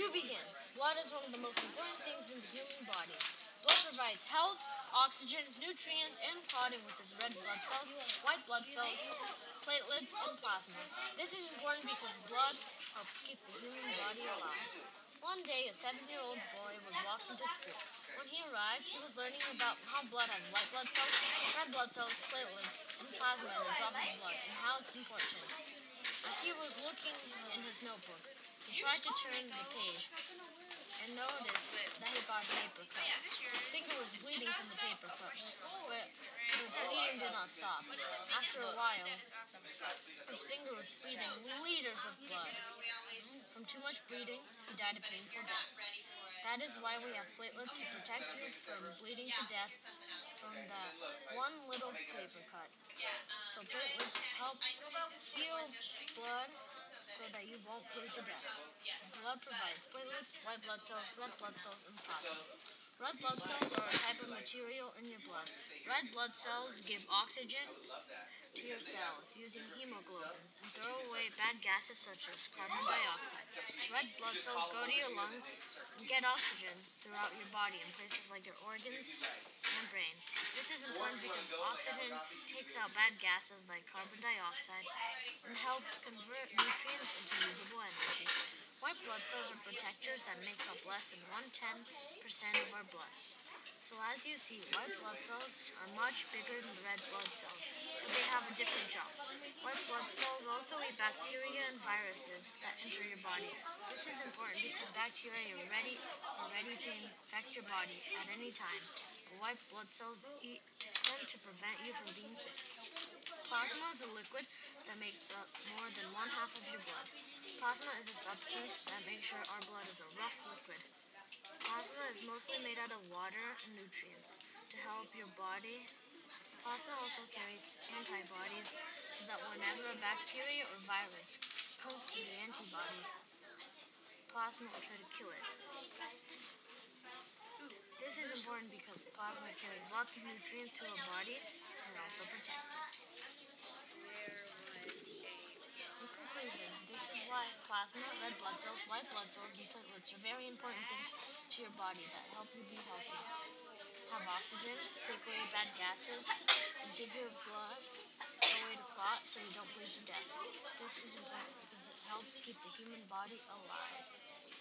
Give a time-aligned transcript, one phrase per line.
[0.00, 0.40] To begin,
[0.80, 3.12] blood is one of the most important things in the human body.
[3.60, 4.56] Blood provides health,
[4.96, 7.92] oxygen, nutrients, and clotting with its red blood cells,
[8.24, 8.96] white blood cells,
[9.60, 10.80] platelets, and plasma.
[11.20, 12.56] This is important because blood
[12.96, 14.72] helps keep the human body alive.
[15.20, 17.80] One day, a seven-year-old boy was walking to school.
[18.16, 21.12] When he arrived, he was learning about how blood has white blood cells,
[21.60, 25.44] red blood cells, platelets, and plasma in a blood, and how it's important.
[26.24, 27.16] As he was looking
[27.52, 28.24] in his notebook,
[28.70, 30.06] he tried to turn the page
[31.02, 33.02] and noticed that he got a paper cut.
[33.02, 35.34] His finger was bleeding from the paper cut,
[35.90, 37.82] but the bleeding did not stop.
[38.30, 39.10] After a while,
[39.66, 41.34] his finger was bleeding
[41.66, 42.54] liters of blood.
[43.50, 45.74] From too much bleeding, he died a painful death.
[46.46, 49.74] That is why we have platelets to protect you from bleeding to death
[50.38, 50.94] from that
[51.34, 52.70] one little paper cut.
[53.50, 54.62] So platelets help
[55.34, 55.58] heal
[56.14, 56.48] blood
[57.10, 58.46] so that you won't bleed to death.
[59.18, 62.38] Blood provides platelets, white blood cells, red blood cells, and plasma.
[63.00, 65.48] Red blood cells are a type of material in your blood.
[65.88, 67.64] Red blood cells give oxygen
[68.52, 73.48] to your cells using hemoglobins and throw away bad gases such as carbon dioxide.
[73.88, 75.64] Red blood cells go to your lungs
[75.96, 79.16] and get oxygen throughout your body in places like your organs
[79.64, 80.16] and brain.
[80.52, 82.12] This is important because oxygen
[82.52, 84.84] takes out bad gases like carbon dioxide
[85.48, 88.28] and helps convert nutrients into usable energy.
[89.20, 91.92] Cells are protectors that make up less than one tenth
[92.24, 93.14] percent of our blood.
[93.84, 97.64] So as you see, white blood cells are much bigger than red blood cells,
[98.00, 99.10] but they have a different job.
[99.60, 103.52] White blood cells also eat bacteria and viruses that enter your body.
[103.92, 105.96] This is important because bacteria are ready
[106.40, 108.84] are ready to infect your body at any time.
[109.38, 110.58] White blood cells eat
[111.06, 112.56] them to prevent you from being sick.
[113.46, 114.42] Plasma is a liquid
[114.90, 115.46] that makes up
[115.78, 117.06] more than one half of your blood.
[117.62, 120.82] Plasma is a substance that makes sure our blood is a rough liquid.
[121.62, 124.42] Plasma is mostly made out of water and nutrients
[124.74, 125.86] to help your body.
[126.66, 128.82] Plasma also carries antibodies
[129.14, 131.38] so that whenever a bacteria or virus
[131.78, 133.08] comes to the antibodies,
[134.30, 135.42] plasma will try to kill it.
[137.98, 142.78] This is important because plasma carries lots of nutrients to our body and also protect
[142.78, 142.86] it.
[145.98, 150.22] In conclusion, this is why plasma, red blood cells, white blood cells, and platelets are
[150.22, 151.10] very important things
[151.50, 153.20] to your body that help you be healthy.
[154.14, 156.22] Have oxygen, take away bad gases,
[156.94, 160.30] give your blood a way to clot so you don't bleed to death.
[160.78, 161.49] This is important
[162.20, 164.59] helps keep the human body alive.